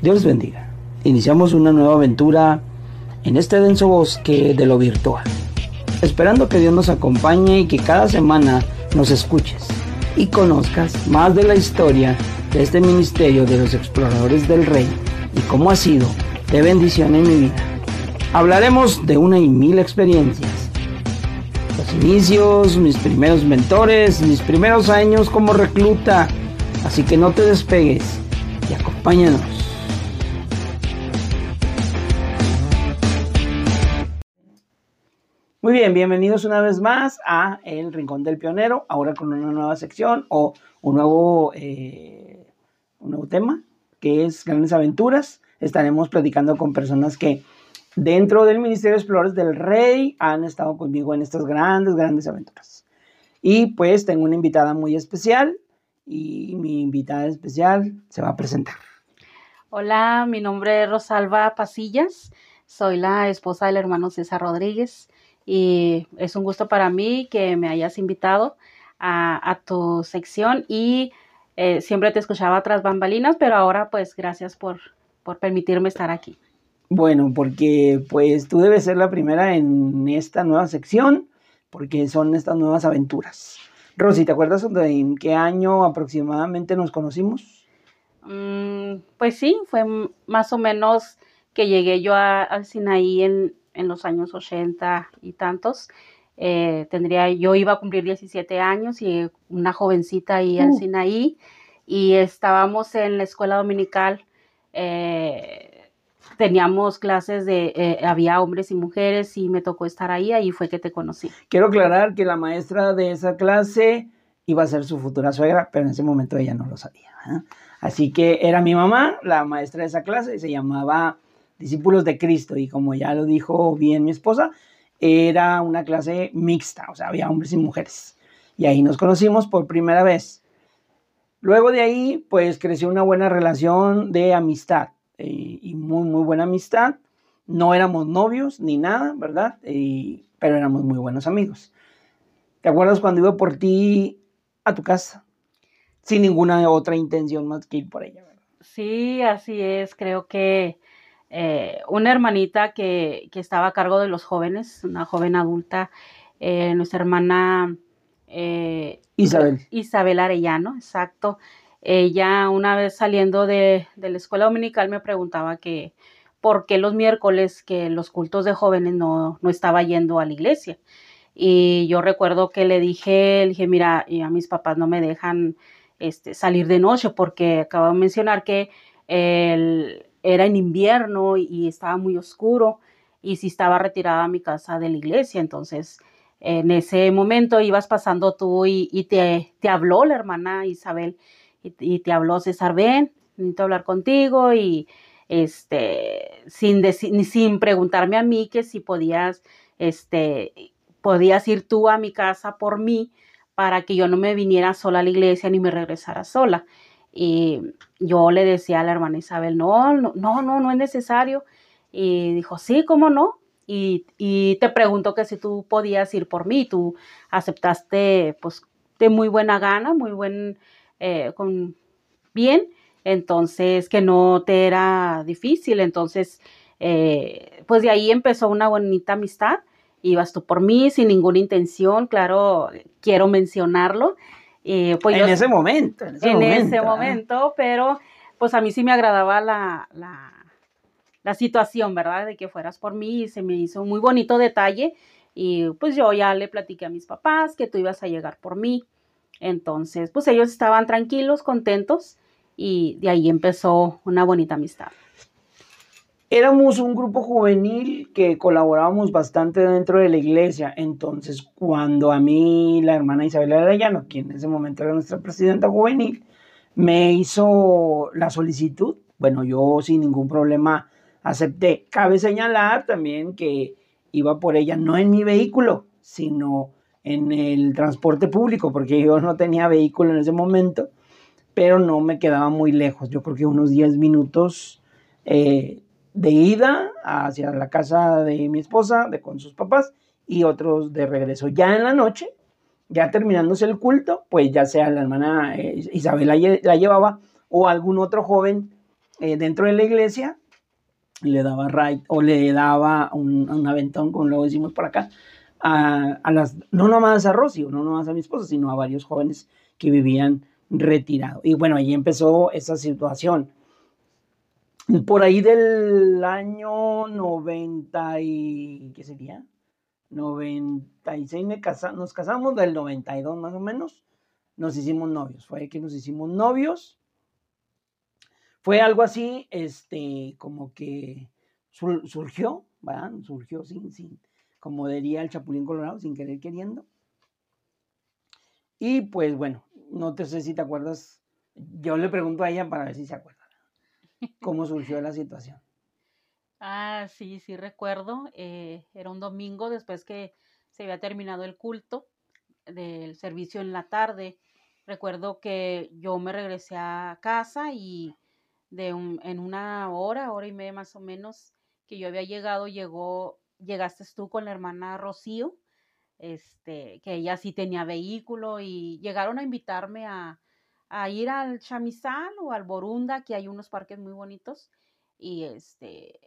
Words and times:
Dios 0.00 0.22
bendiga. 0.22 0.70
Iniciamos 1.02 1.54
una 1.54 1.72
nueva 1.72 1.94
aventura 1.94 2.60
en 3.24 3.36
este 3.36 3.60
denso 3.60 3.88
bosque 3.88 4.54
de 4.54 4.64
lo 4.64 4.78
virtual. 4.78 5.24
Esperando 6.02 6.48
que 6.48 6.60
Dios 6.60 6.72
nos 6.72 6.88
acompañe 6.88 7.60
y 7.60 7.66
que 7.66 7.78
cada 7.78 8.08
semana 8.08 8.62
nos 8.94 9.10
escuches 9.10 9.66
y 10.16 10.26
conozcas 10.26 11.08
más 11.08 11.34
de 11.34 11.42
la 11.42 11.56
historia 11.56 12.16
de 12.52 12.62
este 12.62 12.80
ministerio 12.80 13.44
de 13.44 13.58
los 13.58 13.74
exploradores 13.74 14.46
del 14.46 14.66
rey 14.66 14.86
y 15.36 15.40
cómo 15.48 15.68
ha 15.68 15.76
sido 15.76 16.06
de 16.52 16.62
bendición 16.62 17.16
en 17.16 17.22
mi 17.22 17.34
vida. 17.46 17.56
Hablaremos 18.32 19.04
de 19.04 19.16
una 19.16 19.40
y 19.40 19.48
mil 19.48 19.80
experiencias. 19.80 20.70
Los 21.76 22.04
inicios, 22.04 22.76
mis 22.76 22.96
primeros 22.96 23.42
mentores, 23.42 24.20
mis 24.20 24.42
primeros 24.42 24.90
años 24.90 25.28
como 25.28 25.54
recluta. 25.54 26.28
Así 26.84 27.02
que 27.02 27.16
no 27.16 27.32
te 27.32 27.42
despegues 27.42 28.04
y 28.70 28.74
acompáñanos. 28.74 29.57
Muy 35.68 35.76
bien, 35.76 35.92
bienvenidos 35.92 36.46
una 36.46 36.62
vez 36.62 36.80
más 36.80 37.20
a 37.26 37.60
El 37.62 37.92
Rincón 37.92 38.22
del 38.22 38.38
Pionero, 38.38 38.86
ahora 38.88 39.12
con 39.12 39.34
una 39.34 39.52
nueva 39.52 39.76
sección 39.76 40.24
o 40.30 40.54
un 40.80 40.94
nuevo, 40.94 41.52
eh, 41.54 42.46
un 43.00 43.10
nuevo 43.10 43.26
tema, 43.26 43.62
que 44.00 44.24
es 44.24 44.46
Grandes 44.46 44.72
Aventuras. 44.72 45.42
Estaremos 45.60 46.08
platicando 46.08 46.56
con 46.56 46.72
personas 46.72 47.18
que 47.18 47.42
dentro 47.96 48.46
del 48.46 48.60
Ministerio 48.60 48.94
de 48.94 49.00
Exploradores 49.02 49.34
del 49.34 49.54
Rey 49.56 50.16
han 50.18 50.44
estado 50.44 50.78
conmigo 50.78 51.12
en 51.12 51.20
estas 51.20 51.44
grandes, 51.44 51.96
grandes 51.96 52.26
aventuras. 52.26 52.86
Y 53.42 53.74
pues 53.74 54.06
tengo 54.06 54.24
una 54.24 54.36
invitada 54.36 54.72
muy 54.72 54.96
especial 54.96 55.58
y 56.06 56.56
mi 56.56 56.80
invitada 56.80 57.26
especial 57.26 57.92
se 58.08 58.22
va 58.22 58.30
a 58.30 58.36
presentar. 58.36 58.76
Hola, 59.68 60.24
mi 60.26 60.40
nombre 60.40 60.84
es 60.84 60.88
Rosalba 60.88 61.54
Pasillas, 61.54 62.32
soy 62.64 62.96
la 62.96 63.28
esposa 63.28 63.66
del 63.66 63.76
hermano 63.76 64.08
César 64.08 64.40
Rodríguez 64.40 65.10
y 65.50 66.06
es 66.18 66.36
un 66.36 66.44
gusto 66.44 66.68
para 66.68 66.90
mí 66.90 67.26
que 67.30 67.56
me 67.56 67.70
hayas 67.70 67.96
invitado 67.96 68.58
a, 69.00 69.60
tu 69.64 70.04
sección 70.04 70.66
y 70.68 71.10
eh, 71.56 71.80
siempre 71.80 72.10
te 72.10 72.18
escuchaba 72.18 72.62
tras 72.62 72.82
bambalinas, 72.82 73.36
pero 73.36 73.56
ahora 73.56 73.88
pues 73.88 74.14
gracias 74.14 74.56
por, 74.56 74.78
por 75.22 75.38
permitirme 75.38 75.88
estar 75.88 76.10
aquí. 76.10 76.36
Bueno, 76.90 77.32
porque 77.34 78.04
pues 78.10 78.46
tú 78.46 78.60
debes 78.60 78.84
ser 78.84 78.98
la 78.98 79.08
primera 79.08 79.56
en 79.56 80.06
esta 80.08 80.44
nueva 80.44 80.66
sección, 80.66 81.28
porque 81.70 82.08
son 82.08 82.34
estas 82.34 82.56
nuevas 82.56 82.84
aventuras. 82.84 83.56
Rosy, 83.96 84.26
¿te 84.26 84.32
acuerdas 84.32 84.70
de 84.70 84.90
en 84.90 85.16
qué 85.16 85.32
año 85.32 85.82
aproximadamente 85.82 86.76
nos 86.76 86.90
conocimos? 86.90 87.66
Mm, 88.22 88.96
pues 89.16 89.38
sí, 89.38 89.56
fue 89.66 89.86
más 90.26 90.52
o 90.52 90.58
menos 90.58 91.16
que 91.54 91.68
llegué 91.68 92.02
yo 92.02 92.14
al 92.14 92.66
Sinaí 92.66 93.22
en, 93.22 93.54
en 93.78 93.88
los 93.88 94.04
años 94.04 94.34
80 94.34 95.08
y 95.22 95.32
tantos. 95.32 95.88
Eh, 96.36 96.86
tendría, 96.90 97.30
yo 97.30 97.54
iba 97.54 97.72
a 97.72 97.80
cumplir 97.80 98.04
17 98.04 98.60
años 98.60 99.00
y 99.00 99.30
una 99.48 99.72
jovencita 99.72 100.36
ahí 100.36 100.58
al 100.58 100.70
uh. 100.70 100.78
Sinaí 100.78 101.38
y 101.86 102.14
estábamos 102.14 102.94
en 102.94 103.18
la 103.18 103.24
escuela 103.24 103.56
dominical. 103.56 104.24
Eh, 104.72 105.90
teníamos 106.36 106.98
clases 106.98 107.46
de, 107.46 107.72
eh, 107.74 107.98
había 108.04 108.40
hombres 108.40 108.70
y 108.70 108.74
mujeres 108.74 109.36
y 109.36 109.48
me 109.48 109.62
tocó 109.62 109.86
estar 109.86 110.10
ahí, 110.10 110.32
ahí 110.32 110.50
fue 110.52 110.68
que 110.68 110.78
te 110.78 110.92
conocí. 110.92 111.30
Quiero 111.48 111.66
aclarar 111.66 112.14
que 112.14 112.24
la 112.24 112.36
maestra 112.36 112.94
de 112.94 113.12
esa 113.12 113.36
clase 113.36 114.08
iba 114.46 114.62
a 114.62 114.66
ser 114.66 114.84
su 114.84 114.98
futura 114.98 115.32
suegra, 115.32 115.68
pero 115.72 115.84
en 115.84 115.92
ese 115.92 116.02
momento 116.02 116.36
ella 116.36 116.54
no 116.54 116.66
lo 116.66 116.76
sabía. 116.76 117.10
Así 117.80 118.12
que 118.12 118.40
era 118.42 118.60
mi 118.60 118.74
mamá, 118.74 119.18
la 119.22 119.44
maestra 119.44 119.82
de 119.82 119.86
esa 119.86 120.02
clase, 120.02 120.36
y 120.36 120.38
se 120.38 120.50
llamaba 120.50 121.18
discípulos 121.58 122.04
de 122.04 122.18
Cristo 122.18 122.56
y 122.56 122.68
como 122.68 122.94
ya 122.94 123.14
lo 123.14 123.24
dijo 123.24 123.74
bien 123.74 124.04
mi 124.04 124.10
esposa, 124.10 124.50
era 125.00 125.62
una 125.62 125.84
clase 125.84 126.30
mixta, 126.34 126.86
o 126.90 126.94
sea, 126.94 127.08
había 127.08 127.28
hombres 127.28 127.52
y 127.52 127.56
mujeres. 127.56 128.16
Y 128.56 128.66
ahí 128.66 128.82
nos 128.82 128.96
conocimos 128.96 129.46
por 129.46 129.66
primera 129.66 130.02
vez. 130.02 130.42
Luego 131.40 131.70
de 131.70 131.80
ahí, 131.80 132.26
pues 132.28 132.58
creció 132.58 132.88
una 132.88 133.02
buena 133.02 133.28
relación 133.28 134.10
de 134.10 134.34
amistad 134.34 134.88
eh, 135.18 135.58
y 135.62 135.74
muy, 135.76 136.08
muy 136.08 136.24
buena 136.24 136.42
amistad. 136.44 136.96
No 137.46 137.74
éramos 137.74 138.06
novios 138.06 138.60
ni 138.60 138.76
nada, 138.76 139.14
¿verdad? 139.16 139.58
pero 140.40 140.56
éramos 140.56 140.84
muy 140.84 140.98
buenos 140.98 141.26
amigos. 141.26 141.72
¿Te 142.60 142.68
acuerdas 142.68 143.00
cuando 143.00 143.20
iba 143.20 143.36
por 143.36 143.56
ti 143.56 144.20
a 144.64 144.74
tu 144.74 144.82
casa? 144.82 145.24
Sin 146.02 146.22
ninguna 146.22 146.68
otra 146.68 146.96
intención 146.96 147.46
más 147.46 147.66
que 147.66 147.78
ir 147.78 147.88
por 147.88 148.04
ella, 148.04 148.22
¿verdad? 148.22 148.42
Sí, 148.60 149.22
así 149.22 149.60
es. 149.60 149.94
Creo 149.94 150.26
que 150.26 150.78
eh, 151.30 151.80
una 151.88 152.10
hermanita 152.10 152.72
que, 152.72 153.28
estaba 153.34 153.68
a 153.68 153.72
cargo 153.72 153.98
de 153.98 154.08
los 154.08 154.24
jóvenes, 154.24 154.82
una 154.84 155.04
joven 155.04 155.36
adulta, 155.36 155.90
eh, 156.40 156.74
nuestra 156.74 157.00
hermana 157.00 157.76
eh, 158.26 159.00
Isabel. 159.16 159.60
Isabel 159.70 160.20
Arellano, 160.20 160.74
exacto. 160.76 161.38
Ella 161.82 162.48
una 162.48 162.76
vez 162.76 162.96
saliendo 162.96 163.46
de, 163.46 163.86
la 163.96 164.08
escuela 164.08 164.46
dominical 164.46 164.88
me 164.88 165.00
preguntaba 165.00 165.58
que 165.58 165.92
por 166.40 166.66
qué 166.66 166.78
los 166.78 166.94
miércoles 166.94 167.62
que 167.62 167.90
los 167.90 168.10
cultos 168.10 168.44
de 168.44 168.54
jóvenes 168.54 168.94
no, 168.94 169.38
estaba 169.48 169.82
yendo 169.82 170.20
a 170.20 170.24
la 170.24 170.32
iglesia. 170.32 170.78
Y 171.34 171.86
yo 171.88 172.00
recuerdo 172.00 172.50
que 172.50 172.64
le 172.64 172.80
dije, 172.80 173.42
le 173.42 173.48
dije, 173.50 173.66
mira, 173.66 174.06
a 174.24 174.30
mis 174.30 174.48
papás 174.48 174.76
no 174.76 174.86
me 174.88 175.00
dejan 175.00 175.56
este, 175.98 176.34
salir 176.34 176.66
de 176.66 176.80
noche 176.80 177.10
porque 177.10 177.60
acabo 177.60 177.88
de 177.88 177.98
mencionar 177.98 178.42
que 178.42 178.70
el, 179.06 180.07
era 180.22 180.46
en 180.46 180.56
invierno 180.56 181.36
y 181.36 181.68
estaba 181.68 181.96
muy 181.96 182.16
oscuro 182.16 182.80
y 183.22 183.36
si 183.36 183.48
estaba 183.48 183.78
retirada 183.78 184.24
a 184.24 184.28
mi 184.28 184.40
casa 184.40 184.78
de 184.78 184.88
la 184.88 184.96
iglesia, 184.96 185.40
entonces 185.40 185.98
en 186.40 186.70
ese 186.70 187.10
momento 187.10 187.60
ibas 187.60 187.86
pasando 187.88 188.34
tú 188.34 188.64
y, 188.66 189.06
te, 189.10 189.52
te, 189.60 189.68
habló 189.68 190.04
la 190.04 190.14
hermana 190.14 190.66
Isabel 190.66 191.16
y, 191.62 191.98
te 191.98 192.12
habló 192.12 192.38
César, 192.40 192.74
ven, 192.74 193.12
necesito 193.36 193.64
hablar 193.64 193.84
contigo 193.84 194.52
y 194.52 194.88
este, 195.28 196.42
sin, 196.46 196.82
sin 196.92 197.58
preguntarme 197.58 198.16
a 198.16 198.22
mí 198.22 198.48
que 198.48 198.62
si 198.62 198.80
podías, 198.80 199.42
este, 199.78 200.72
podías 201.00 201.46
ir 201.48 201.66
tú 201.66 201.88
a 201.88 201.98
mi 201.98 202.12
casa 202.12 202.56
por 202.56 202.78
mí 202.78 203.10
para 203.54 203.82
que 203.82 203.96
yo 203.96 204.06
no 204.06 204.16
me 204.16 204.34
viniera 204.34 204.72
sola 204.74 205.00
a 205.00 205.02
la 205.02 205.10
iglesia 205.10 205.50
ni 205.50 205.58
me 205.58 205.72
regresara 205.72 206.22
sola. 206.22 206.64
Y 207.20 207.74
yo 207.98 208.30
le 208.30 208.44
decía 208.44 208.78
a 208.78 208.84
la 208.84 208.92
hermana 208.92 209.18
Isabel, 209.18 209.56
no, 209.56 209.92
no, 209.92 210.12
no, 210.14 210.60
no, 210.60 210.70
es 210.70 210.76
necesario. 210.76 211.42
Y 211.90 212.32
dijo, 212.34 212.58
sí, 212.58 212.84
¿cómo 212.84 213.10
no? 213.10 213.40
Y, 213.66 214.06
te 214.60 214.68
pregunto 214.68 215.14
que 215.14 215.24
si 215.24 215.36
tú 215.36 215.66
podías 215.68 216.14
ir 216.14 216.28
por 216.28 216.46
mí, 216.46 216.64
tú 216.64 216.94
aceptaste 217.28 218.36
pues 218.40 218.62
de 219.00 219.08
muy 219.08 219.26
buena 219.26 219.58
gana, 219.58 219.94
muy 219.94 220.12
buen, 220.12 220.58
eh, 221.00 221.32
con 221.34 221.74
bien, 222.34 222.68
entonces 223.02 223.88
que 223.88 224.00
no 224.00 224.44
te 224.46 224.68
era 224.68 225.24
difícil, 225.26 225.80
entonces 225.80 226.40
eh, 226.78 227.64
pues 227.66 227.82
de 227.82 227.90
ahí 227.90 228.12
empezó 228.12 228.48
una 228.48 228.68
bonita 228.68 229.14
amistad, 229.14 229.58
ibas 230.02 230.32
tú 230.32 230.44
por 230.44 230.60
mí 230.60 230.90
sin 230.90 231.08
ninguna 231.08 231.40
intención, 231.40 232.06
claro, 232.06 232.70
quiero 233.00 233.26
mencionarlo, 233.26 234.14
pues 235.00 235.16
en 235.16 235.28
ese 235.28 235.48
momento. 235.48 236.04
En 236.04 236.42
ese, 236.42 236.82
momento, 236.82 237.54
pero 237.56 237.98
pues 238.36 238.52
a 238.54 238.60
mí 238.60 238.70
sí 238.70 238.84
me 238.84 238.92
agradaba 238.92 239.40
la, 239.40 239.88
la, 239.92 240.32
la, 241.22 241.34
situación, 241.34 241.94
¿verdad? 241.94 242.26
De 242.26 242.36
que 242.36 242.48
fueras 242.48 242.78
por 242.78 242.94
mí 242.94 243.22
y 243.22 243.28
se 243.28 243.42
me 243.42 243.54
hizo 243.54 243.82
un 243.82 243.88
muy 243.88 244.00
bonito 244.00 244.36
detalle 244.36 244.94
y 245.34 245.70
pues 245.80 245.96
yo 245.96 246.12
ya 246.12 246.34
le 246.34 246.48
platiqué 246.48 246.84
a 246.84 246.90
mis 246.90 247.06
papás 247.06 247.56
que 247.56 247.66
tú 247.66 247.78
ibas 247.78 248.02
a 248.02 248.08
llegar 248.08 248.38
por 248.40 248.56
mí. 248.56 248.84
Entonces, 249.40 250.10
pues 250.10 250.28
ellos 250.28 250.48
estaban 250.48 250.86
tranquilos, 250.86 251.42
contentos 251.42 252.18
y 252.56 252.98
de 253.00 253.08
ahí 253.08 253.28
empezó 253.28 254.00
una 254.04 254.24
bonita 254.24 254.56
amistad. 254.56 254.88
Éramos 256.30 256.78
un 256.78 256.94
grupo 256.94 257.22
juvenil 257.22 258.12
que 258.12 258.36
colaborábamos 258.36 259.12
bastante 259.12 259.66
dentro 259.66 259.98
de 259.98 260.10
la 260.10 260.18
iglesia. 260.18 260.74
Entonces, 260.76 261.40
cuando 261.54 262.12
a 262.12 262.20
mí 262.20 262.82
la 262.82 262.94
hermana 262.94 263.24
Isabel 263.24 263.54
Arellano, 263.54 264.04
quien 264.10 264.30
en 264.30 264.36
ese 264.36 264.46
momento 264.46 264.82
era 264.82 264.92
nuestra 264.92 265.20
presidenta 265.20 265.70
juvenil, 265.70 266.22
me 266.74 267.14
hizo 267.14 268.10
la 268.12 268.28
solicitud, 268.28 268.96
bueno, 269.16 269.42
yo 269.42 269.78
sin 269.80 270.02
ningún 270.02 270.28
problema 270.28 270.90
acepté. 271.22 271.86
Cabe 271.88 272.18
señalar 272.18 272.84
también 272.84 273.34
que 273.34 273.76
iba 274.12 274.38
por 274.38 274.56
ella 274.56 274.76
no 274.76 274.98
en 274.98 275.08
mi 275.08 275.24
vehículo, 275.24 275.86
sino 276.02 276.72
en 277.04 277.32
el 277.32 277.72
transporte 277.74 278.28
público, 278.28 278.70
porque 278.70 279.00
yo 279.00 279.18
no 279.18 279.36
tenía 279.36 279.66
vehículo 279.66 280.10
en 280.10 280.18
ese 280.18 280.32
momento, 280.32 280.90
pero 281.54 281.78
no 281.78 282.00
me 282.00 282.18
quedaba 282.18 282.50
muy 282.50 282.70
lejos. 282.70 283.08
Yo 283.08 283.22
creo 283.22 283.34
que 283.34 283.46
unos 283.46 283.70
10 283.70 283.96
minutos. 283.96 284.82
Eh, 285.24 285.82
de 286.18 286.30
ida 286.30 286.90
hacia 287.04 287.52
la 287.52 287.68
casa 287.68 288.24
de 288.24 288.48
mi 288.48 288.58
esposa, 288.58 289.06
de 289.08 289.20
con 289.20 289.38
sus 289.38 289.54
papás, 289.54 289.92
y 290.26 290.42
otros 290.42 290.92
de 290.92 291.06
regreso. 291.06 291.46
Ya 291.46 291.76
en 291.76 291.84
la 291.84 291.94
noche, 291.94 292.28
ya 292.88 293.10
terminándose 293.10 293.66
el 293.66 293.78
culto, 293.78 294.24
pues 294.28 294.50
ya 294.50 294.66
sea 294.66 294.90
la 294.90 295.02
hermana 295.02 295.56
eh, 295.56 295.88
Isabel 295.92 296.26
la, 296.26 296.76
llevaba 296.76 297.20
o 297.48 297.68
algún 297.68 297.98
otro 297.98 298.24
joven 298.24 298.70
eh, 299.20 299.36
dentro 299.36 299.66
de 299.66 299.74
la 299.74 299.84
iglesia, 299.84 300.36
le 301.22 301.42
daba 301.44 301.68
right 301.68 302.02
o 302.08 302.20
le 302.20 302.52
daba 302.52 303.10
un, 303.12 303.66
aventón, 303.66 304.10
como 304.10 304.26
lo 304.26 304.42
decimos 304.42 304.72
por 304.72 304.86
acá, 304.86 305.10
a, 305.60 306.20
las, 306.32 306.56
no 306.72 306.88
nomás 306.88 307.26
a 307.26 307.32
Rosy, 307.32 307.62
no 307.62 307.84
nomás 307.84 308.08
a 308.08 308.12
mi 308.12 308.20
esposa, 308.20 308.46
sino 308.46 308.72
a 308.72 308.74
varios 308.74 309.04
jóvenes 309.04 309.48
que 309.78 309.90
vivían 309.92 310.44
retirados. 310.68 311.44
Y 311.44 311.54
bueno, 311.54 311.76
ahí 311.76 311.94
empezó 311.94 312.50
esa 312.50 312.76
situación. 312.76 313.50
Por 315.06 315.22
ahí 315.22 315.40
del 315.40 316.24
año 316.24 317.08
90 317.08 318.20
y, 318.20 318.92
¿qué 318.94 319.04
sería? 319.04 319.44
96 320.10 321.44
me 321.44 321.60
nos 321.94 322.12
casamos, 322.12 322.54
del 322.54 322.72
92 322.72 323.36
más 323.36 323.54
o 323.54 323.60
menos, 323.60 324.02
nos 324.56 324.76
hicimos 324.76 325.10
novios. 325.10 325.46
Fue 325.46 325.68
que 325.68 325.80
nos 325.80 325.92
hicimos 325.92 326.30
novios 326.30 326.98
fue 328.68 328.82
algo 328.82 329.02
así, 329.02 329.48
este, 329.50 330.34
como 330.36 330.74
que 330.74 331.30
surgió, 331.70 332.66
¿verdad? 332.82 333.12
Surgió 333.22 333.64
sin, 333.64 333.90
sin, 333.92 334.20
como 334.60 334.88
diría 334.88 335.22
el 335.22 335.30
Chapulín 335.30 335.64
Colorado, 335.64 335.98
sin 335.98 336.14
querer 336.14 336.38
queriendo. 336.38 336.84
Y 338.78 339.00
pues 339.00 339.34
bueno, 339.34 339.64
no 339.90 340.14
te 340.14 340.26
sé 340.26 340.42
si 340.42 340.52
te 340.52 340.60
acuerdas, 340.60 341.22
yo 341.54 341.96
le 341.96 342.10
pregunto 342.10 342.44
a 342.44 342.50
ella 342.50 342.68
para 342.68 342.84
ver 342.84 342.94
si 342.94 343.06
se 343.06 343.14
acuerda 343.14 343.37
cómo 344.40 344.66
surgió 344.66 345.00
la 345.00 345.12
situación. 345.12 345.62
Ah, 346.60 347.06
sí, 347.08 347.40
sí 347.40 347.56
recuerdo. 347.56 348.28
Eh, 348.34 348.86
era 348.92 349.10
un 349.10 349.20
domingo 349.20 349.70
después 349.70 350.04
que 350.04 350.34
se 350.70 350.82
había 350.82 351.00
terminado 351.00 351.44
el 351.44 351.56
culto 351.56 352.08
del 352.66 353.16
servicio 353.16 353.60
en 353.60 353.72
la 353.72 353.88
tarde. 353.88 354.38
Recuerdo 354.86 355.40
que 355.40 355.90
yo 355.94 356.18
me 356.18 356.32
regresé 356.32 356.76
a 356.76 357.18
casa 357.22 357.72
y 357.72 358.16
de 358.70 358.88
en 358.88 359.38
una 359.38 359.90
hora, 359.92 360.32
hora 360.32 360.46
y 360.46 360.52
media 360.52 360.72
más 360.72 360.96
o 360.96 361.00
menos, 361.00 361.54
que 361.86 361.98
yo 361.98 362.08
había 362.08 362.22
llegado, 362.24 362.68
llegó, 362.68 363.40
llegaste 363.58 364.04
tú 364.14 364.28
con 364.28 364.44
la 364.44 364.50
hermana 364.52 364.98
Rocío, 364.98 365.56
este, 366.18 367.00
que 367.02 367.14
ella 367.14 367.36
sí 367.36 367.52
tenía 367.52 367.84
vehículo 367.84 368.60
y 368.60 368.98
llegaron 369.00 369.38
a 369.38 369.42
invitarme 369.42 370.06
a, 370.06 370.40
a 370.88 371.08
ir 371.10 371.28
al 371.28 371.60
Chamizal 371.60 372.32
o 372.40 372.52
al 372.52 372.64
Borunda, 372.64 373.22
que 373.24 373.34
hay 373.34 373.48
unos 373.48 373.68
parques 373.68 373.98
muy 373.98 374.12
bonitos, 374.12 374.70
y 375.18 375.44
este, 375.44 376.20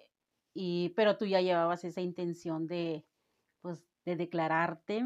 y, 0.53 0.89
pero 0.89 1.17
tú 1.17 1.25
ya 1.25 1.41
llevabas 1.41 1.83
esa 1.83 2.01
intención 2.01 2.67
de, 2.67 3.05
pues, 3.61 3.87
de 4.05 4.15
declararte, 4.15 5.03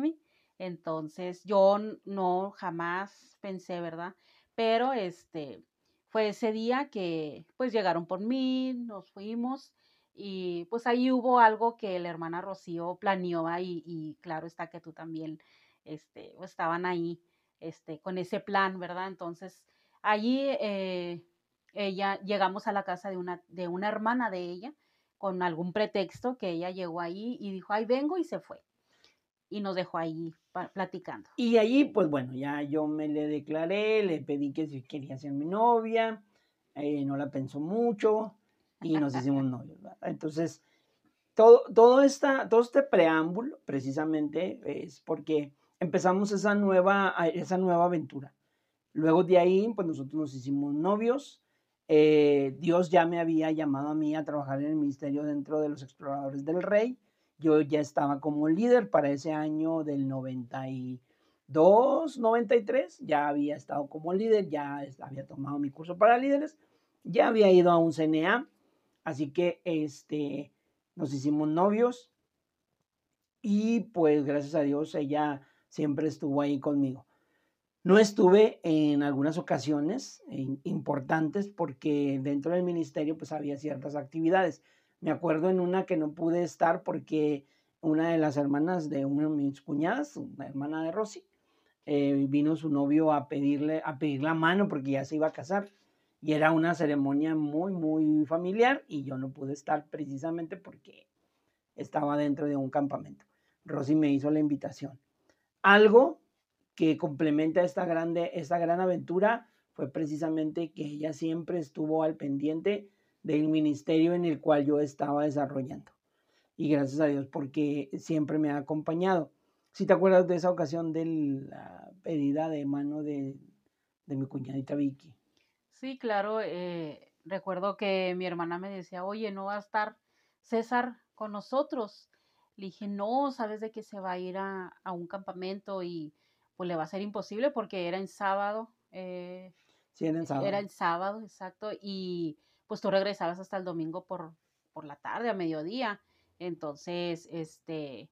entonces 0.58 1.44
yo 1.44 1.78
no 2.06 2.52
jamás 2.52 3.38
pensé, 3.42 3.82
¿verdad? 3.82 4.16
Pero 4.56 4.94
este, 4.94 5.66
fue 6.08 6.30
ese 6.30 6.52
día 6.52 6.90
que 6.90 7.46
pues 7.58 7.74
llegaron 7.74 8.06
por 8.06 8.22
mí, 8.22 8.74
nos 8.74 9.10
fuimos 9.12 9.74
y 10.14 10.66
pues 10.70 10.88
ahí 10.88 11.12
hubo 11.12 11.40
algo 11.40 11.76
que 11.76 12.00
la 12.00 12.10
hermana 12.10 12.42
Rocío 12.42 12.98
planeó 13.00 13.46
y, 13.60 13.84
y 13.86 14.16
claro 14.22 14.48
está 14.48 14.70
que 14.70 14.80
tú 14.80 14.94
también 14.94 15.40
este, 15.84 16.34
estaban 16.42 16.86
ahí 16.86 17.22
este, 17.68 18.00
con 18.00 18.18
ese 18.18 18.40
plan, 18.40 18.80
¿verdad? 18.80 19.08
Entonces 19.08 19.64
allí 20.06 20.40
eh, 20.60 21.26
ella 21.74 22.20
llegamos 22.22 22.68
a 22.68 22.72
la 22.72 22.84
casa 22.84 23.10
de 23.10 23.18
una, 23.18 23.44
de 23.48 23.68
una 23.68 23.90
hermana 23.90 24.30
de 24.30 24.40
ella 24.40 24.74
con 25.18 25.42
algún 25.42 25.74
pretexto 25.74 26.38
que 26.38 26.50
ella 26.50 26.70
llegó 26.70 27.02
ahí 27.02 27.38
y 27.40 27.52
dijo, 27.52 27.74
ahí 27.74 27.86
vengo 27.86 28.18
y 28.18 28.24
se 28.24 28.40
fue. 28.40 28.62
Y 29.50 29.62
nos 29.62 29.76
dejó 29.76 29.98
ahí 29.98 30.34
platicando. 30.74 31.30
Y 31.36 31.58
allí, 31.58 31.86
pues 31.86 32.10
bueno, 32.10 32.34
ya 32.34 32.62
yo 32.62 32.88
me 32.88 33.08
le 33.08 33.28
declaré, 33.28 34.04
le 34.04 34.22
pedí 34.22 34.54
que 34.54 34.68
si 34.68 34.82
quería 34.82 35.18
ser 35.18 35.32
mi 35.32 35.46
novia, 35.46 36.24
eh, 36.76 37.04
no 37.06 37.18
la 37.18 37.30
pensó 37.30 37.60
mucho 37.60 38.36
y 38.82 38.94
nos 38.94 39.16
hicimos 39.16 39.44
novios. 39.46 39.80
Entonces, 40.02 40.64
todo, 41.34 41.64
todo, 41.74 42.02
esta, 42.02 42.48
todo 42.48 42.62
este 42.62 42.84
preámbulo 42.84 43.60
precisamente 43.66 44.60
es 44.66 45.02
porque 45.02 45.54
empezamos 45.80 46.32
esa 46.32 46.56
nueva, 46.56 47.14
esa 47.34 47.58
nueva 47.58 47.86
aventura. 47.86 48.34
Luego 48.94 49.24
de 49.24 49.38
ahí, 49.38 49.72
pues 49.76 49.88
nosotros 49.88 50.14
nos 50.14 50.34
hicimos 50.34 50.74
novios. 50.74 51.42
Eh, 51.88 52.56
Dios 52.60 52.90
ya 52.90 53.06
me 53.06 53.20
había 53.20 53.52
llamado 53.52 53.90
a 53.90 53.96
mí 53.96 54.16
a 54.16 54.24
trabajar 54.24 54.62
en 54.62 54.68
el 54.68 54.76
ministerio 54.76 55.24
dentro 55.24 55.60
de 55.60 55.68
los 55.70 55.84
exploradores 55.84 56.46
del 56.46 56.64
rey. 56.64 56.98
Yo 57.38 57.60
ya 57.62 57.82
estaba 57.82 58.22
como 58.22 58.48
líder 58.48 58.90
para 58.90 59.12
ese 59.12 59.34
año 59.34 59.84
del 59.84 60.08
92, 60.08 62.18
93, 62.18 63.00
ya 63.00 63.28
había 63.28 63.58
estado 63.58 63.88
como 63.88 64.14
líder, 64.14 64.48
ya 64.48 64.86
había 65.02 65.28
tomado 65.28 65.60
mi 65.60 65.70
curso 65.70 65.98
para 65.98 66.18
líderes, 66.18 66.58
ya 67.04 67.28
había 67.28 67.52
ido 67.52 67.72
a 67.72 67.78
un 67.78 67.92
CNA, 67.92 68.48
así 69.04 69.32
que 69.32 69.60
este, 69.66 70.54
nos 70.96 71.14
hicimos 71.14 71.50
novios. 71.50 72.10
Y 73.42 73.82
pues 73.82 74.24
gracias 74.24 74.56
a 74.56 74.62
Dios 74.62 74.96
ella 74.96 75.42
siempre 75.76 76.08
estuvo 76.08 76.42
ahí 76.42 76.58
conmigo. 76.58 77.06
No 77.84 78.00
estuve 78.00 78.62
en 78.64 79.04
algunas 79.04 79.38
ocasiones 79.38 80.24
importantes 80.64 81.50
porque 81.50 82.18
dentro 82.24 82.54
del 82.54 82.64
ministerio 82.64 83.18
pues 83.18 83.34
había 83.34 83.58
ciertas 83.58 83.98
actividades. 83.98 84.64
Me 85.02 85.12
acuerdo 85.12 85.50
en 85.50 85.60
una 85.60 85.86
que 85.86 85.98
no 85.98 86.14
pude 86.14 86.44
estar 86.44 86.82
porque 86.82 87.46
una 87.82 88.10
de 88.10 88.18
las 88.18 88.38
hermanas 88.38 88.90
de 88.90 89.06
una 89.06 89.24
de 89.24 89.36
mis 89.36 89.62
cuñadas, 89.62 90.16
una 90.16 90.48
hermana 90.48 90.82
de 90.82 90.94
Rosy, 90.94 91.26
eh, 91.86 92.26
vino 92.30 92.56
su 92.56 92.70
novio 92.70 93.12
a 93.12 93.28
pedirle, 93.28 93.82
a 93.84 94.00
pedir 94.00 94.24
la 94.24 94.34
mano 94.34 94.70
porque 94.70 94.92
ya 94.92 95.04
se 95.04 95.18
iba 95.18 95.28
a 95.28 95.34
casar. 95.34 95.74
Y 96.22 96.32
era 96.34 96.54
una 96.54 96.74
ceremonia 96.74 97.36
muy, 97.36 97.74
muy 97.74 98.26
familiar 98.26 98.86
y 98.88 99.04
yo 99.04 99.18
no 99.18 99.30
pude 99.30 99.52
estar 99.52 99.86
precisamente 99.90 100.56
porque 100.56 101.06
estaba 101.76 102.16
dentro 102.16 102.48
de 102.48 102.56
un 102.56 102.70
campamento. 102.70 103.26
Rosy 103.66 103.94
me 103.94 104.10
hizo 104.10 104.32
la 104.32 104.40
invitación. 104.40 104.98
Algo 105.66 106.22
que 106.76 106.96
complementa 106.96 107.64
esta, 107.64 107.86
grande, 107.86 108.30
esta 108.36 108.60
gran 108.60 108.82
aventura 108.82 109.50
fue 109.72 109.92
precisamente 109.92 110.72
que 110.72 110.84
ella 110.86 111.12
siempre 111.12 111.58
estuvo 111.58 112.04
al 112.04 112.14
pendiente 112.14 112.88
del 113.24 113.50
ministerio 113.50 114.14
en 114.14 114.26
el 114.26 114.40
cual 114.40 114.64
yo 114.64 114.80
estaba 114.80 115.24
desarrollando. 115.24 115.92
Y 116.56 116.70
gracias 116.70 117.02
a 117.02 117.08
Dios 117.08 117.26
porque 117.26 117.90
siempre 117.98 118.38
me 118.38 118.52
ha 118.52 118.58
acompañado. 118.58 119.32
Si 119.72 119.88
te 119.88 119.94
acuerdas 119.94 120.28
de 120.28 120.36
esa 120.36 120.52
ocasión 120.52 120.94
de 120.94 121.06
la 121.50 121.92
pedida 122.04 122.48
de 122.48 122.64
mano 122.68 123.02
de, 123.02 123.36
mi 124.06 124.28
cuñadita 124.28 124.76
Vicky. 124.76 125.16
Sí, 125.72 125.98
claro. 125.98 126.42
Eh, 126.42 127.12
recuerdo 127.24 127.76
que 127.76 128.14
mi 128.16 128.28
hermana 128.28 128.60
me 128.60 128.70
decía, 128.70 129.04
oye, 129.04 129.32
¿no 129.32 129.46
va 129.46 129.56
a 129.56 129.62
estar 129.62 129.98
César 130.44 131.02
con 131.16 131.32
nosotros? 131.32 132.12
Le 132.58 132.68
dije, 132.68 132.88
no, 132.88 133.32
sabes 133.32 133.60
de 133.60 133.72
que 133.72 133.84
se 133.84 134.00
va 134.00 134.12
a 134.12 134.20
ir 134.20 134.38
a, 134.38 134.74
un 134.86 135.08
campamento 135.08 135.84
y 135.84 136.14
pues 136.56 136.68
le 136.68 136.76
va 136.76 136.84
a 136.84 136.88
ser 136.88 137.02
imposible 137.02 137.52
porque 137.52 137.88
era 137.88 137.98
en 137.98 138.08
sábado. 138.08 138.72
Eh, 138.92 139.54
sí, 139.94 140.06
era 140.06 140.20
en 140.20 140.26
sábado. 140.26 140.46
Era 140.48 140.60
en 140.60 140.70
sábado, 140.70 141.22
exacto. 141.22 141.72
Y 141.82 142.38
pues 142.68 142.82
tú 142.82 142.90
regresabas 142.90 143.40
hasta 143.40 143.58
el 143.58 143.66
domingo 143.66 144.06
por, 144.06 144.34
por 144.72 144.86
la 144.86 144.96
tarde, 144.96 145.30
a 145.30 145.34
mediodía. 145.34 146.02
Entonces, 146.40 147.28
este, 147.32 148.10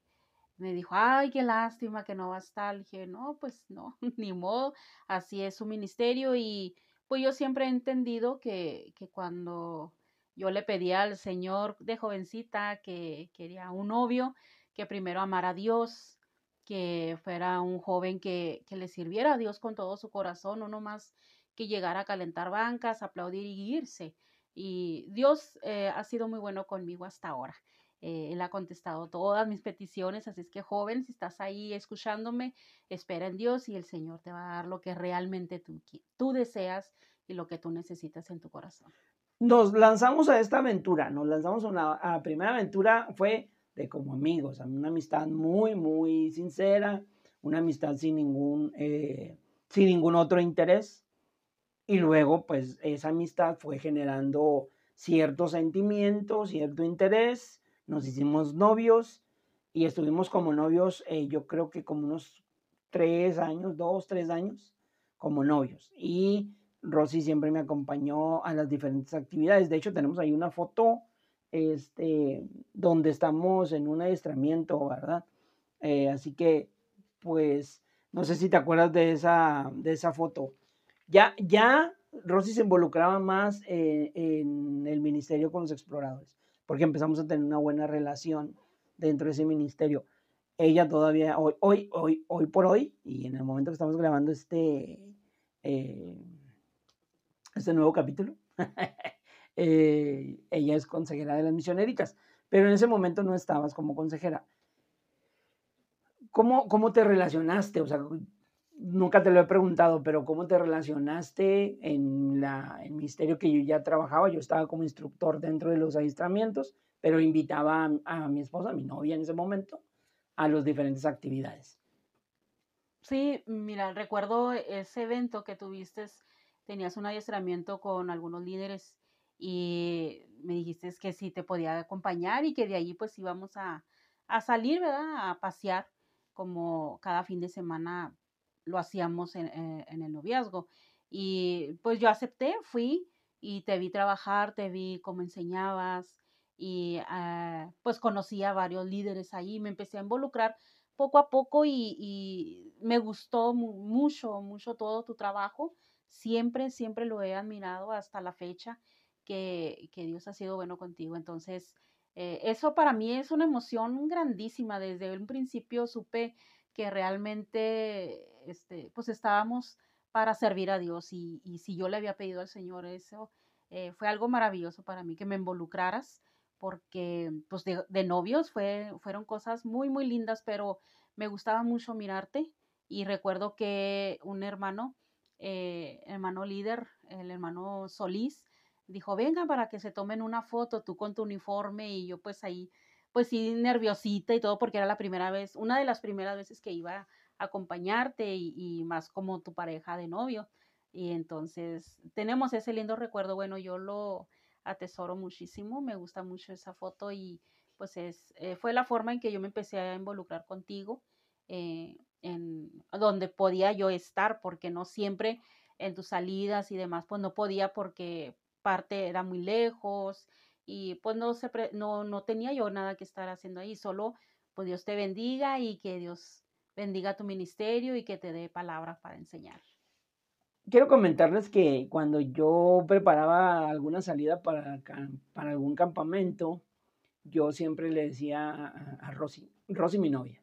me 0.56 0.72
dijo, 0.72 0.94
ay, 0.94 1.30
qué 1.30 1.42
lástima 1.42 2.04
que 2.04 2.14
no 2.14 2.28
va 2.30 2.36
a 2.36 2.40
estar. 2.40 2.74
Le 2.74 2.80
dije, 2.80 3.06
no, 3.06 3.38
pues 3.40 3.64
no, 3.68 3.98
ni 4.16 4.32
modo, 4.32 4.74
así 5.06 5.42
es 5.42 5.56
su 5.56 5.66
ministerio. 5.66 6.34
Y 6.36 6.76
pues 7.08 7.22
yo 7.22 7.32
siempre 7.32 7.66
he 7.66 7.68
entendido 7.68 8.40
que, 8.40 8.92
que 8.96 9.08
cuando 9.08 9.92
yo 10.36 10.50
le 10.50 10.62
pedía 10.62 11.02
al 11.02 11.16
Señor 11.16 11.76
de 11.78 11.96
jovencita 11.96 12.80
que 12.82 13.30
quería 13.32 13.70
un 13.70 13.88
novio, 13.88 14.34
que 14.74 14.86
primero 14.86 15.20
amara 15.20 15.50
a 15.50 15.54
Dios, 15.54 16.18
que 16.64 17.18
fuera 17.22 17.60
un 17.60 17.78
joven 17.78 18.20
que, 18.20 18.64
que 18.66 18.76
le 18.76 18.88
sirviera 18.88 19.34
a 19.34 19.38
Dios 19.38 19.60
con 19.60 19.74
todo 19.74 19.96
su 19.96 20.10
corazón, 20.10 20.60
no 20.60 20.68
nomás 20.68 21.14
que 21.54 21.68
llegara 21.68 22.00
a 22.00 22.04
calentar 22.04 22.50
bancas, 22.50 23.02
aplaudir 23.02 23.44
y 23.44 23.76
irse. 23.76 24.14
Y 24.54 25.06
Dios 25.10 25.58
eh, 25.62 25.88
ha 25.88 26.04
sido 26.04 26.28
muy 26.28 26.38
bueno 26.38 26.66
conmigo 26.66 27.04
hasta 27.04 27.28
ahora. 27.28 27.54
Eh, 28.00 28.32
él 28.32 28.40
ha 28.42 28.50
contestado 28.50 29.08
todas 29.08 29.48
mis 29.48 29.60
peticiones, 29.62 30.28
así 30.28 30.42
es 30.42 30.50
que 30.50 30.62
joven, 30.62 31.04
si 31.04 31.12
estás 31.12 31.40
ahí 31.40 31.72
escuchándome, 31.72 32.54
espera 32.88 33.26
en 33.26 33.36
Dios 33.36 33.68
y 33.68 33.76
el 33.76 33.84
Señor 33.84 34.20
te 34.20 34.30
va 34.32 34.44
a 34.44 34.56
dar 34.56 34.66
lo 34.66 34.80
que 34.80 34.94
realmente 34.94 35.58
tú, 35.58 35.80
tú 36.16 36.32
deseas 36.32 36.94
y 37.26 37.34
lo 37.34 37.46
que 37.46 37.58
tú 37.58 37.70
necesitas 37.70 38.30
en 38.30 38.40
tu 38.40 38.50
corazón. 38.50 38.92
Nos 39.40 39.72
lanzamos 39.72 40.28
a 40.28 40.40
esta 40.40 40.58
aventura, 40.58 41.10
nos 41.10 41.26
lanzamos 41.26 41.64
a 41.64 41.68
una 41.68 42.22
primera 42.22 42.54
aventura, 42.54 43.08
fue 43.16 43.50
de 43.74 43.88
como 43.88 44.12
amigos, 44.12 44.60
una 44.60 44.88
amistad 44.88 45.26
muy, 45.26 45.74
muy 45.74 46.30
sincera, 46.30 47.02
una 47.42 47.58
amistad 47.58 47.96
sin 47.96 48.16
ningún, 48.16 48.72
eh, 48.76 49.36
sin 49.68 49.86
ningún 49.86 50.14
otro 50.14 50.40
interés. 50.40 51.04
Y 51.86 51.98
luego, 51.98 52.46
pues, 52.46 52.78
esa 52.82 53.08
amistad 53.08 53.56
fue 53.58 53.78
generando 53.78 54.68
cierto 54.94 55.48
sentimiento, 55.48 56.46
cierto 56.46 56.84
interés. 56.84 57.60
Nos 57.86 58.06
hicimos 58.06 58.54
novios 58.54 59.22
y 59.72 59.84
estuvimos 59.84 60.30
como 60.30 60.52
novios, 60.52 61.04
eh, 61.08 61.26
yo 61.26 61.46
creo 61.46 61.68
que 61.68 61.84
como 61.84 62.06
unos 62.06 62.42
tres 62.90 63.38
años, 63.38 63.76
dos, 63.76 64.06
tres 64.06 64.30
años, 64.30 64.72
como 65.18 65.44
novios. 65.44 65.92
Y 65.96 66.54
Rosy 66.84 67.22
siempre 67.22 67.50
me 67.50 67.60
acompañó 67.60 68.44
a 68.44 68.52
las 68.52 68.68
diferentes 68.68 69.14
actividades. 69.14 69.68
De 69.68 69.76
hecho, 69.76 69.92
tenemos 69.92 70.18
ahí 70.18 70.32
una 70.32 70.50
foto 70.50 71.00
este, 71.50 72.46
donde 72.72 73.10
estamos 73.10 73.72
en 73.72 73.88
un 73.88 74.02
adiestramiento, 74.02 74.88
¿verdad? 74.88 75.24
Eh, 75.80 76.08
así 76.08 76.32
que, 76.32 76.68
pues, 77.20 77.82
no 78.12 78.24
sé 78.24 78.34
si 78.34 78.48
te 78.48 78.56
acuerdas 78.56 78.92
de 78.92 79.12
esa, 79.12 79.70
de 79.74 79.92
esa 79.92 80.12
foto. 80.12 80.52
Ya, 81.06 81.34
ya 81.38 81.92
Rosy 82.24 82.52
se 82.52 82.62
involucraba 82.62 83.18
más 83.18 83.62
eh, 83.66 84.12
en 84.14 84.86
el 84.86 85.00
ministerio 85.00 85.50
con 85.50 85.62
los 85.62 85.72
exploradores, 85.72 86.36
porque 86.66 86.84
empezamos 86.84 87.18
a 87.18 87.26
tener 87.26 87.44
una 87.44 87.58
buena 87.58 87.86
relación 87.86 88.54
dentro 88.96 89.26
de 89.26 89.32
ese 89.32 89.44
ministerio. 89.44 90.04
Ella 90.58 90.88
todavía, 90.88 91.38
hoy, 91.38 91.54
hoy, 91.60 91.88
hoy, 91.92 92.24
hoy 92.28 92.46
por 92.46 92.66
hoy, 92.66 92.94
y 93.02 93.26
en 93.26 93.34
el 93.34 93.42
momento 93.42 93.70
que 93.70 93.74
estamos 93.74 93.96
grabando 93.96 94.30
este, 94.30 95.00
eh, 95.62 96.22
este 97.54 97.74
nuevo 97.74 97.92
capítulo, 97.92 98.36
eh, 99.56 100.40
ella 100.50 100.76
es 100.76 100.86
consejera 100.86 101.36
de 101.36 101.42
las 101.42 101.52
misioneritas, 101.52 102.16
pero 102.48 102.68
en 102.68 102.74
ese 102.74 102.86
momento 102.86 103.22
no 103.22 103.34
estabas 103.34 103.74
como 103.74 103.94
consejera. 103.94 104.46
¿Cómo, 106.30 106.68
cómo 106.68 106.92
te 106.92 107.04
relacionaste? 107.04 107.80
O 107.80 107.86
sea, 107.86 108.00
nunca 108.76 109.22
te 109.22 109.30
lo 109.30 109.40
he 109.40 109.44
preguntado, 109.44 110.02
pero 110.02 110.24
¿cómo 110.24 110.46
te 110.46 110.58
relacionaste 110.58 111.78
en 111.80 112.40
la, 112.40 112.80
el 112.82 112.92
ministerio 112.92 113.38
que 113.38 113.52
yo 113.52 113.60
ya 113.60 113.82
trabajaba? 113.82 114.28
Yo 114.28 114.40
estaba 114.40 114.66
como 114.66 114.82
instructor 114.82 115.40
dentro 115.40 115.70
de 115.70 115.76
los 115.76 115.96
adiestramientos, 115.96 116.74
pero 117.00 117.20
invitaba 117.20 117.84
a, 117.84 118.24
a 118.24 118.28
mi 118.28 118.40
esposa, 118.40 118.70
a 118.70 118.74
mi 118.74 118.84
novia 118.84 119.14
en 119.14 119.20
ese 119.20 119.32
momento, 119.32 119.80
a 120.36 120.48
las 120.48 120.64
diferentes 120.64 121.06
actividades. 121.06 121.78
Sí, 123.04 123.42
mira, 123.46 123.92
recuerdo 123.92 124.52
ese 124.52 125.02
evento 125.02 125.44
que 125.44 125.56
tuviste, 125.56 126.06
tenías 126.66 126.96
un 126.96 127.06
adiestramiento 127.06 127.80
con 127.80 128.10
algunos 128.10 128.42
líderes 128.42 128.96
y 129.38 130.22
me 130.42 130.54
dijiste 130.54 130.94
que 131.00 131.12
sí 131.12 131.30
te 131.30 131.42
podía 131.42 131.78
acompañar 131.78 132.44
y 132.44 132.54
que 132.54 132.66
de 132.66 132.76
allí 132.76 132.94
pues 132.94 133.18
íbamos 133.18 133.56
a, 133.56 133.84
a 134.26 134.40
salir, 134.40 134.80
¿verdad? 134.80 135.30
A 135.30 135.40
pasear 135.40 135.88
como 136.32 136.98
cada 137.00 137.24
fin 137.24 137.40
de 137.40 137.48
semana 137.48 138.16
lo 138.64 138.78
hacíamos 138.78 139.36
en, 139.36 139.46
eh, 139.46 139.86
en, 139.88 140.02
el 140.02 140.12
noviazgo. 140.12 140.68
Y 141.10 141.78
pues 141.82 142.00
yo 142.00 142.08
acepté, 142.08 142.54
fui 142.62 143.08
y 143.40 143.62
te 143.62 143.78
vi 143.78 143.90
trabajar, 143.90 144.54
te 144.54 144.70
vi 144.70 145.00
cómo 145.02 145.20
enseñabas 145.22 146.16
y 146.56 147.00
uh, 147.00 147.72
pues 147.82 148.00
conocí 148.00 148.42
a 148.42 148.52
varios 148.52 148.86
líderes 148.86 149.34
ahí, 149.34 149.60
me 149.60 149.68
empecé 149.68 149.98
a 149.98 150.02
involucrar 150.02 150.56
poco 150.96 151.18
a 151.18 151.28
poco 151.28 151.64
y, 151.64 151.96
y 151.98 152.74
me 152.80 152.98
gustó 152.98 153.52
mucho, 153.54 154.40
mucho 154.40 154.76
todo 154.76 155.04
tu 155.04 155.14
trabajo. 155.14 155.74
Siempre, 156.08 156.70
siempre 156.70 157.04
lo 157.04 157.22
he 157.22 157.34
admirado 157.34 157.92
hasta 157.92 158.20
la 158.20 158.32
fecha 158.32 158.80
que, 159.24 159.88
que 159.92 160.06
Dios 160.06 160.28
ha 160.28 160.32
sido 160.32 160.56
bueno 160.56 160.78
contigo. 160.78 161.16
Entonces, 161.16 161.74
eh, 162.14 162.40
eso 162.42 162.74
para 162.74 162.92
mí 162.92 163.12
es 163.12 163.30
una 163.30 163.44
emoción 163.44 164.08
grandísima. 164.08 164.78
Desde 164.78 165.16
un 165.16 165.26
principio 165.26 165.86
supe 165.86 166.34
que 166.72 166.90
realmente 166.90 168.28
este, 168.50 168.90
pues 168.94 169.08
estábamos 169.08 169.78
para 170.12 170.34
servir 170.34 170.70
a 170.70 170.78
Dios 170.78 171.12
y, 171.12 171.40
y 171.44 171.58
si 171.58 171.76
yo 171.76 171.88
le 171.88 171.96
había 171.96 172.16
pedido 172.16 172.40
al 172.40 172.48
Señor 172.48 172.86
eso, 172.86 173.32
eh, 173.70 173.92
fue 173.92 174.08
algo 174.08 174.28
maravilloso 174.28 174.82
para 174.84 175.02
mí 175.02 175.16
que 175.16 175.24
me 175.24 175.34
involucraras 175.34 176.22
porque 176.58 177.32
pues 177.48 177.64
de, 177.64 177.84
de, 177.88 178.04
novios 178.04 178.50
fue, 178.50 178.92
fueron 179.00 179.24
cosas 179.24 179.64
muy, 179.64 179.90
muy 179.90 180.06
lindas, 180.06 180.42
pero 180.44 180.78
me 181.16 181.26
gustaba 181.26 181.62
mucho 181.62 181.94
mirarte 181.94 182.52
y 182.88 183.04
recuerdo 183.04 183.56
que 183.56 184.18
un 184.22 184.42
hermano, 184.42 184.94
eh, 185.38 186.02
hermano 186.06 186.44
líder, 186.44 186.88
el 187.08 187.30
hermano 187.30 187.88
Solís, 187.88 188.44
dijo, 188.86 189.16
venga 189.16 189.46
para 189.46 189.68
que 189.68 189.80
se 189.80 189.92
tomen 189.92 190.22
una 190.22 190.42
foto, 190.42 190.82
tú 190.82 190.96
con 190.96 191.14
tu 191.14 191.22
uniforme 191.22 191.90
y 191.90 192.06
yo 192.06 192.18
pues 192.20 192.44
ahí 192.44 192.70
pues 193.14 193.28
sí, 193.28 193.54
nerviosita 193.54 194.34
y 194.34 194.40
todo, 194.40 194.58
porque 194.58 194.78
era 194.78 194.86
la 194.88 194.98
primera 194.98 195.30
vez, 195.30 195.54
una 195.54 195.78
de 195.78 195.84
las 195.84 196.00
primeras 196.00 196.36
veces 196.36 196.60
que 196.60 196.72
iba 196.72 196.96
a 196.96 197.44
acompañarte 197.44 198.34
y, 198.34 198.82
más 198.86 199.08
como 199.08 199.40
tu 199.40 199.54
pareja 199.54 199.96
de 199.96 200.08
novio. 200.08 200.48
Y 200.90 201.12
entonces 201.12 201.96
tenemos 202.14 202.52
ese 202.52 202.72
lindo 202.72 202.96
recuerdo, 202.96 203.36
bueno, 203.36 203.56
yo 203.56 203.78
lo 203.78 204.26
atesoro 204.64 205.14
muchísimo, 205.14 205.80
me 205.80 205.94
gusta 205.94 206.24
mucho 206.24 206.52
esa 206.52 206.74
foto 206.74 207.12
y 207.12 207.40
pues 207.76 207.96
es, 207.96 208.34
eh, 208.34 208.56
fue 208.56 208.72
la 208.72 208.84
forma 208.84 209.12
en 209.12 209.20
que 209.20 209.30
yo 209.30 209.38
me 209.38 209.46
empecé 209.46 209.78
a 209.78 209.94
involucrar 209.94 210.44
contigo, 210.44 211.04
eh, 211.46 211.96
donde 212.92 213.28
podía 213.28 213.72
yo 213.72 213.90
estar, 213.90 214.40
porque 214.40 214.70
no 214.70 214.84
siempre 214.84 215.40
en 215.78 215.94
tus 215.94 216.08
salidas 216.08 216.72
y 216.72 216.76
demás, 216.76 217.04
pues 217.08 217.20
no 217.20 217.34
podía 217.34 217.72
porque 217.72 218.36
parte 218.62 219.08
era 219.08 219.22
muy 219.22 219.40
lejos, 219.42 220.26
y 220.66 220.96
pues 220.96 221.16
no, 221.16 221.34
se 221.34 221.50
no, 221.72 222.04
no 222.04 222.22
tenía 222.22 222.52
yo 222.52 222.70
nada 222.70 222.96
que 222.96 223.04
estar 223.04 223.28
haciendo 223.28 223.60
ahí, 223.60 223.76
solo 223.76 224.14
pues 224.54 224.66
Dios 224.66 224.84
te 224.84 224.94
bendiga 224.94 225.58
y 225.58 225.78
que 225.78 225.98
Dios 225.98 226.44
bendiga 226.76 227.16
tu 227.16 227.24
ministerio 227.24 227.96
y 227.96 228.04
que 228.04 228.16
te 228.16 228.32
dé 228.32 228.48
palabras 228.48 228.98
para 229.00 229.16
enseñar. 229.16 229.60
Quiero 230.70 230.88
comentarles 230.88 231.50
que 231.50 231.88
cuando 231.90 232.20
yo 232.20 232.84
preparaba 232.88 233.68
alguna 233.68 234.00
salida 234.00 234.42
para, 234.42 234.80
para 235.32 235.50
algún 235.50 235.74
campamento, 235.74 236.62
yo 237.24 237.52
siempre 237.52 237.90
le 237.90 238.04
decía 238.04 238.50
a, 238.50 238.96
a 239.00 239.10
Rosy, 239.10 239.50
Rosy 239.68 239.98
mi 239.98 240.08
novia, 240.08 240.42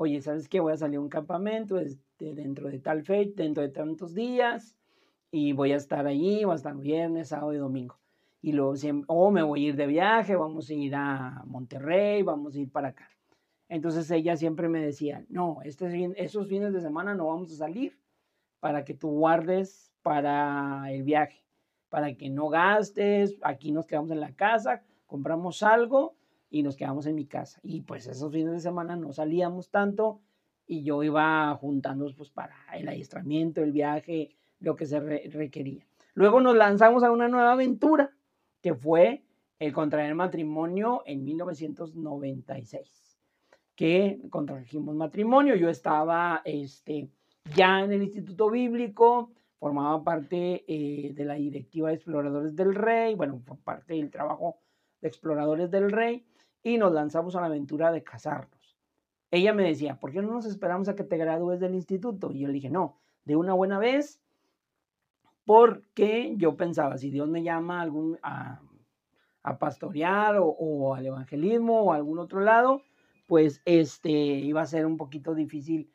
oye, 0.00 0.22
¿sabes 0.22 0.48
qué? 0.48 0.60
Voy 0.60 0.72
a 0.72 0.76
salir 0.76 0.96
a 0.96 1.00
un 1.00 1.08
campamento 1.10 1.78
este, 1.78 2.34
dentro 2.34 2.68
de 2.70 2.78
tal 2.78 3.02
fecha, 3.02 3.42
dentro 3.42 3.62
de 3.62 3.68
tantos 3.68 4.14
días, 4.14 4.74
y 5.30 5.52
voy 5.52 5.72
a 5.72 5.76
estar 5.76 6.06
allí, 6.06 6.44
va 6.44 6.54
a 6.54 6.56
estar 6.56 6.76
viernes, 6.76 7.28
sábado 7.28 7.52
y 7.52 7.58
domingo 7.58 8.00
y 8.42 8.52
luego, 8.52 8.74
o 9.08 9.30
me 9.30 9.42
voy 9.42 9.66
a 9.66 9.68
ir 9.68 9.76
de 9.76 9.86
viaje, 9.86 10.34
vamos 10.34 10.70
a 10.70 10.74
ir 10.74 10.94
a 10.94 11.42
Monterrey, 11.46 12.22
vamos 12.22 12.54
a 12.54 12.58
ir 12.58 12.70
para 12.70 12.88
acá. 12.88 13.10
Entonces 13.68 14.10
ella 14.10 14.36
siempre 14.36 14.68
me 14.68 14.80
decía, 14.80 15.24
no, 15.28 15.58
este, 15.62 16.10
esos 16.16 16.48
fines 16.48 16.72
de 16.72 16.80
semana 16.80 17.14
no 17.14 17.26
vamos 17.26 17.52
a 17.52 17.56
salir 17.56 18.00
para 18.58 18.84
que 18.84 18.94
tú 18.94 19.10
guardes 19.10 19.92
para 20.02 20.90
el 20.90 21.02
viaje, 21.02 21.44
para 21.90 22.14
que 22.14 22.30
no 22.30 22.48
gastes, 22.48 23.36
aquí 23.42 23.70
nos 23.72 23.86
quedamos 23.86 24.10
en 24.10 24.20
la 24.20 24.34
casa, 24.34 24.82
compramos 25.06 25.62
algo 25.62 26.16
y 26.50 26.62
nos 26.62 26.76
quedamos 26.76 27.06
en 27.06 27.14
mi 27.14 27.26
casa. 27.26 27.60
Y 27.62 27.82
pues 27.82 28.06
esos 28.06 28.32
fines 28.32 28.52
de 28.52 28.60
semana 28.60 28.96
no 28.96 29.12
salíamos 29.12 29.70
tanto 29.70 30.20
y 30.66 30.82
yo 30.82 31.02
iba 31.02 31.54
juntando 31.56 32.12
pues 32.16 32.30
para 32.30 32.56
el 32.74 32.88
adiestramiento, 32.88 33.62
el 33.62 33.72
viaje, 33.72 34.36
lo 34.58 34.76
que 34.76 34.86
se 34.86 35.00
requería. 35.00 35.86
Luego 36.14 36.40
nos 36.40 36.56
lanzamos 36.56 37.02
a 37.02 37.10
una 37.10 37.28
nueva 37.28 37.52
aventura 37.52 38.12
que 38.60 38.74
fue 38.74 39.24
el 39.58 39.72
contraer 39.72 40.14
matrimonio 40.14 41.02
en 41.06 41.24
1996, 41.24 43.18
que 43.74 44.20
contrajimos 44.30 44.94
matrimonio. 44.94 45.54
Yo 45.54 45.68
estaba 45.68 46.42
este, 46.44 47.10
ya 47.54 47.80
en 47.80 47.92
el 47.92 48.02
Instituto 48.02 48.50
Bíblico, 48.50 49.32
formaba 49.58 50.02
parte 50.02 50.64
eh, 50.66 51.12
de 51.12 51.24
la 51.24 51.34
directiva 51.34 51.88
de 51.88 51.94
Exploradores 51.96 52.56
del 52.56 52.74
Rey, 52.74 53.14
bueno, 53.14 53.42
por 53.44 53.58
parte 53.58 53.94
del 53.94 54.10
trabajo 54.10 54.58
de 55.00 55.08
Exploradores 55.08 55.70
del 55.70 55.90
Rey, 55.90 56.24
y 56.62 56.78
nos 56.78 56.92
lanzamos 56.92 57.36
a 57.36 57.40
la 57.40 57.46
aventura 57.46 57.92
de 57.92 58.02
casarnos. 58.02 58.76
Ella 59.30 59.54
me 59.54 59.62
decía, 59.62 59.98
¿por 59.98 60.12
qué 60.12 60.22
no 60.22 60.32
nos 60.32 60.46
esperamos 60.46 60.88
a 60.88 60.96
que 60.96 61.04
te 61.04 61.16
gradúes 61.16 61.60
del 61.60 61.74
instituto? 61.74 62.32
Y 62.32 62.40
yo 62.40 62.48
le 62.48 62.54
dije, 62.54 62.70
no, 62.70 62.98
de 63.24 63.36
una 63.36 63.54
buena 63.54 63.78
vez, 63.78 64.20
porque 65.44 66.34
yo 66.36 66.56
pensaba, 66.56 66.98
si 66.98 67.10
Dios 67.10 67.28
me 67.28 67.42
llama 67.42 67.78
a, 67.78 67.82
algún, 67.82 68.18
a, 68.22 68.60
pastorear 69.58 70.36
o, 70.40 70.94
al 70.94 71.06
evangelismo 71.06 71.82
o 71.82 71.92
a 71.92 71.96
algún 71.96 72.18
otro 72.18 72.40
lado, 72.40 72.82
pues 73.26 73.62
este 73.64 74.10
iba 74.10 74.62
a 74.62 74.66
ser 74.66 74.84
un 74.84 74.96
poquito 74.96 75.34
difícil 75.34 75.90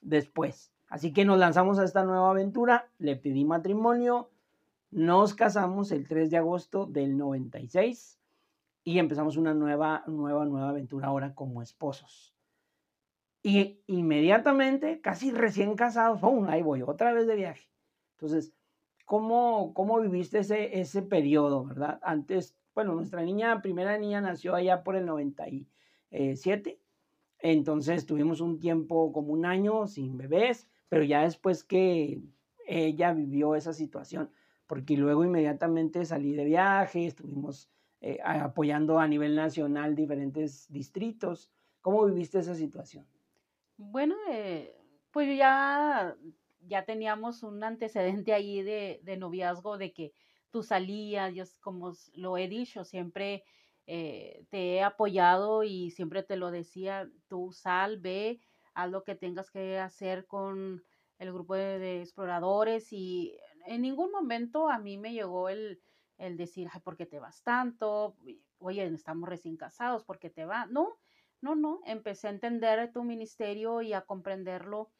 después. 0.00 0.70
Así 0.88 1.12
que 1.12 1.24
nos 1.24 1.38
lanzamos 1.38 1.78
a 1.78 1.84
esta 1.84 2.04
nueva 2.04 2.30
aventura, 2.30 2.88
le 2.98 3.16
pedí 3.16 3.44
matrimonio, 3.44 4.30
nos 4.90 5.34
casamos 5.34 5.90
el 5.90 6.06
3 6.06 6.30
de 6.30 6.36
agosto 6.36 6.86
del 6.86 7.16
96 7.16 8.20
y 8.84 8.98
empezamos 8.98 9.36
una 9.36 9.54
nueva, 9.54 10.04
nueva, 10.06 10.44
nueva 10.44 10.68
aventura 10.68 11.08
ahora 11.08 11.34
como 11.34 11.62
esposos. 11.62 12.34
Y 13.42 13.82
inmediatamente, 13.86 15.00
casi 15.00 15.30
recién 15.30 15.74
casados, 15.74 16.20
¡pum! 16.20 16.48
ahí 16.48 16.62
voy, 16.62 16.82
otra 16.82 17.12
vez 17.12 17.26
de 17.26 17.36
viaje. 17.36 17.68
Entonces, 18.12 18.54
¿Cómo, 19.04 19.74
cómo 19.74 20.00
viviste 20.00 20.38
ese, 20.38 20.80
ese 20.80 21.02
periodo, 21.02 21.64
verdad? 21.64 22.00
Antes, 22.02 22.56
bueno, 22.74 22.94
nuestra 22.94 23.22
niña, 23.22 23.60
primera 23.60 23.98
niña 23.98 24.20
nació 24.20 24.54
allá 24.54 24.82
por 24.82 24.96
el 24.96 25.04
97, 25.04 26.80
entonces 27.40 28.06
tuvimos 28.06 28.40
un 28.40 28.58
tiempo 28.58 29.12
como 29.12 29.32
un 29.32 29.44
año 29.44 29.86
sin 29.86 30.16
bebés, 30.16 30.68
pero 30.88 31.04
ya 31.04 31.22
después 31.22 31.64
que 31.64 32.22
ella 32.66 33.12
vivió 33.12 33.54
esa 33.56 33.74
situación, 33.74 34.30
porque 34.66 34.96
luego 34.96 35.22
inmediatamente 35.22 36.06
salí 36.06 36.32
de 36.32 36.46
viaje, 36.46 37.06
estuvimos 37.06 37.70
eh, 38.06 38.18
apoyando 38.22 38.98
a 38.98 39.08
nivel 39.08 39.34
nacional 39.34 39.94
diferentes 39.94 40.70
distritos. 40.70 41.50
¿Cómo 41.80 42.04
viviste 42.04 42.38
esa 42.38 42.54
situación? 42.54 43.06
Bueno, 43.78 44.14
eh, 44.30 44.76
pues 45.10 45.38
ya 45.38 46.14
ya 46.66 46.84
teníamos 46.84 47.42
un 47.42 47.64
antecedente 47.64 48.34
ahí 48.34 48.62
de, 48.62 49.00
de 49.02 49.16
noviazgo, 49.16 49.78
de 49.78 49.94
que 49.94 50.12
tú 50.50 50.62
salías, 50.62 51.34
yo 51.34 51.44
como 51.60 51.94
lo 52.14 52.36
he 52.36 52.46
dicho, 52.46 52.84
siempre 52.84 53.42
eh, 53.86 54.44
te 54.50 54.74
he 54.74 54.82
apoyado 54.82 55.62
y 55.62 55.90
siempre 55.90 56.22
te 56.22 56.36
lo 56.36 56.50
decía, 56.50 57.08
tú 57.26 57.52
sal, 57.52 57.98
ve, 58.00 58.38
haz 58.74 58.90
lo 58.90 59.02
que 59.02 59.14
tengas 59.14 59.50
que 59.50 59.78
hacer 59.78 60.26
con 60.26 60.82
el 61.18 61.32
grupo 61.32 61.54
de, 61.54 62.02
exploradores 62.02 62.92
y 62.92 63.34
en 63.66 63.80
ningún 63.80 64.10
momento 64.10 64.68
a 64.68 64.78
mí 64.78 64.98
me 64.98 65.14
llegó 65.14 65.48
el, 65.48 65.80
el 66.18 66.36
decir, 66.36 66.68
ay, 66.72 66.80
¿por 66.80 66.96
qué 66.96 67.06
te 67.06 67.18
vas 67.18 67.42
tanto? 67.42 68.16
Oye, 68.58 68.84
estamos 68.86 69.28
recién 69.28 69.56
casados, 69.56 70.04
¿por 70.04 70.18
qué 70.18 70.30
te 70.30 70.44
vas? 70.44 70.70
No, 70.70 70.98
no, 71.40 71.54
no, 71.54 71.80
empecé 71.84 72.28
a 72.28 72.30
entender 72.30 72.92
tu 72.92 73.04
ministerio 73.04 73.82
y 73.82 73.92
a 73.92 74.02
comprenderlo 74.02 74.90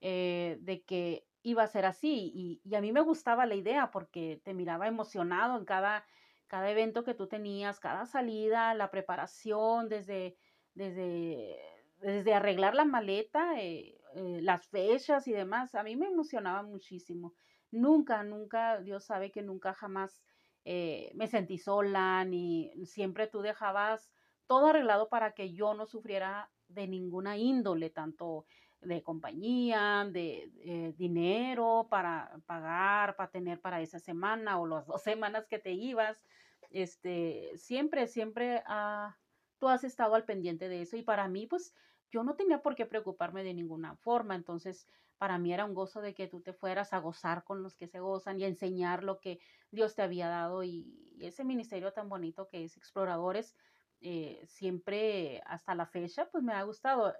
eh, 0.00 0.58
de 0.60 0.82
que 0.84 1.26
iba 1.42 1.62
a 1.62 1.68
ser 1.68 1.86
así 1.86 2.30
y, 2.34 2.60
y, 2.64 2.74
a 2.74 2.80
mí 2.80 2.92
me 2.92 3.00
gustaba 3.00 3.46
la 3.46 3.54
idea 3.54 3.90
porque 3.90 4.40
te 4.44 4.54
miraba 4.54 4.86
emocionado 4.86 5.58
en 5.58 5.64
cada 5.64 6.04
cada 6.48 6.70
evento 6.70 7.04
que 7.04 7.14
tú 7.14 7.28
tenías, 7.28 7.78
cada 7.78 8.06
salida, 8.06 8.74
la 8.74 8.90
preparación, 8.90 9.88
desde, 9.88 10.36
desde, 10.74 11.56
desde 12.00 12.34
arreglar 12.34 12.74
la 12.74 12.86
maleta, 12.86 13.60
eh, 13.60 14.00
eh, 14.14 14.40
las 14.42 14.66
fechas 14.66 15.28
y 15.28 15.32
demás, 15.32 15.74
a 15.74 15.82
mí 15.82 15.94
me 15.94 16.06
emocionaba 16.06 16.62
muchísimo. 16.62 17.34
Nunca, 17.70 18.22
nunca, 18.24 18.80
Dios 18.80 19.04
sabe 19.04 19.30
que 19.30 19.42
nunca 19.42 19.74
jamás 19.74 20.22
eh, 20.70 21.12
me 21.14 21.28
sentí 21.28 21.56
sola, 21.56 22.26
ni 22.26 22.70
siempre 22.84 23.26
tú 23.26 23.40
dejabas 23.40 24.12
todo 24.46 24.66
arreglado 24.66 25.08
para 25.08 25.32
que 25.32 25.54
yo 25.54 25.72
no 25.72 25.86
sufriera 25.86 26.50
de 26.68 26.86
ninguna 26.86 27.38
índole, 27.38 27.88
tanto 27.88 28.44
de 28.82 29.02
compañía, 29.02 30.06
de, 30.12 30.52
eh, 30.60 30.94
dinero 30.98 31.88
para 31.88 32.38
pagar, 32.44 33.16
para 33.16 33.30
tener 33.30 33.62
para 33.62 33.80
esa 33.80 33.98
semana 33.98 34.60
o 34.60 34.66
las 34.66 34.86
dos 34.86 35.02
semanas 35.02 35.46
que 35.46 35.58
te 35.58 35.72
ibas. 35.72 36.22
Este, 36.68 37.52
siempre, 37.56 38.06
siempre 38.06 38.62
ah, 38.66 39.16
tú 39.58 39.68
has 39.68 39.84
estado 39.84 40.16
al 40.16 40.26
pendiente 40.26 40.68
de 40.68 40.82
eso 40.82 40.98
y 40.98 41.02
para 41.02 41.28
mí, 41.28 41.46
pues 41.46 41.74
yo 42.10 42.24
no 42.24 42.36
tenía 42.36 42.60
por 42.60 42.74
qué 42.74 42.84
preocuparme 42.84 43.42
de 43.42 43.54
ninguna 43.54 43.96
forma. 43.96 44.34
Entonces, 44.34 44.86
para 45.18 45.38
mí 45.38 45.52
era 45.52 45.64
un 45.64 45.74
gozo 45.74 46.00
de 46.00 46.14
que 46.14 46.28
tú 46.28 46.40
te 46.40 46.52
fueras 46.52 46.92
a 46.92 46.98
gozar 46.98 47.44
con 47.44 47.62
los 47.62 47.76
que 47.76 47.88
se 47.88 48.00
gozan 48.00 48.40
y 48.40 48.44
enseñar 48.44 49.04
lo 49.04 49.20
que 49.20 49.40
Dios 49.70 49.94
te 49.94 50.02
había 50.02 50.28
dado 50.28 50.62
y, 50.62 51.04
ese 51.20 51.42
ministerio 51.44 51.92
tan 51.92 52.08
bonito 52.08 52.48
que 52.48 52.62
es 52.62 52.76
Exploradores, 52.76 53.56
eh, 54.00 54.40
siempre 54.46 55.42
hasta 55.46 55.74
la 55.74 55.86
fecha, 55.86 56.28
pues 56.30 56.44
me 56.44 56.52
ha 56.52 56.62
gustado. 56.62 57.12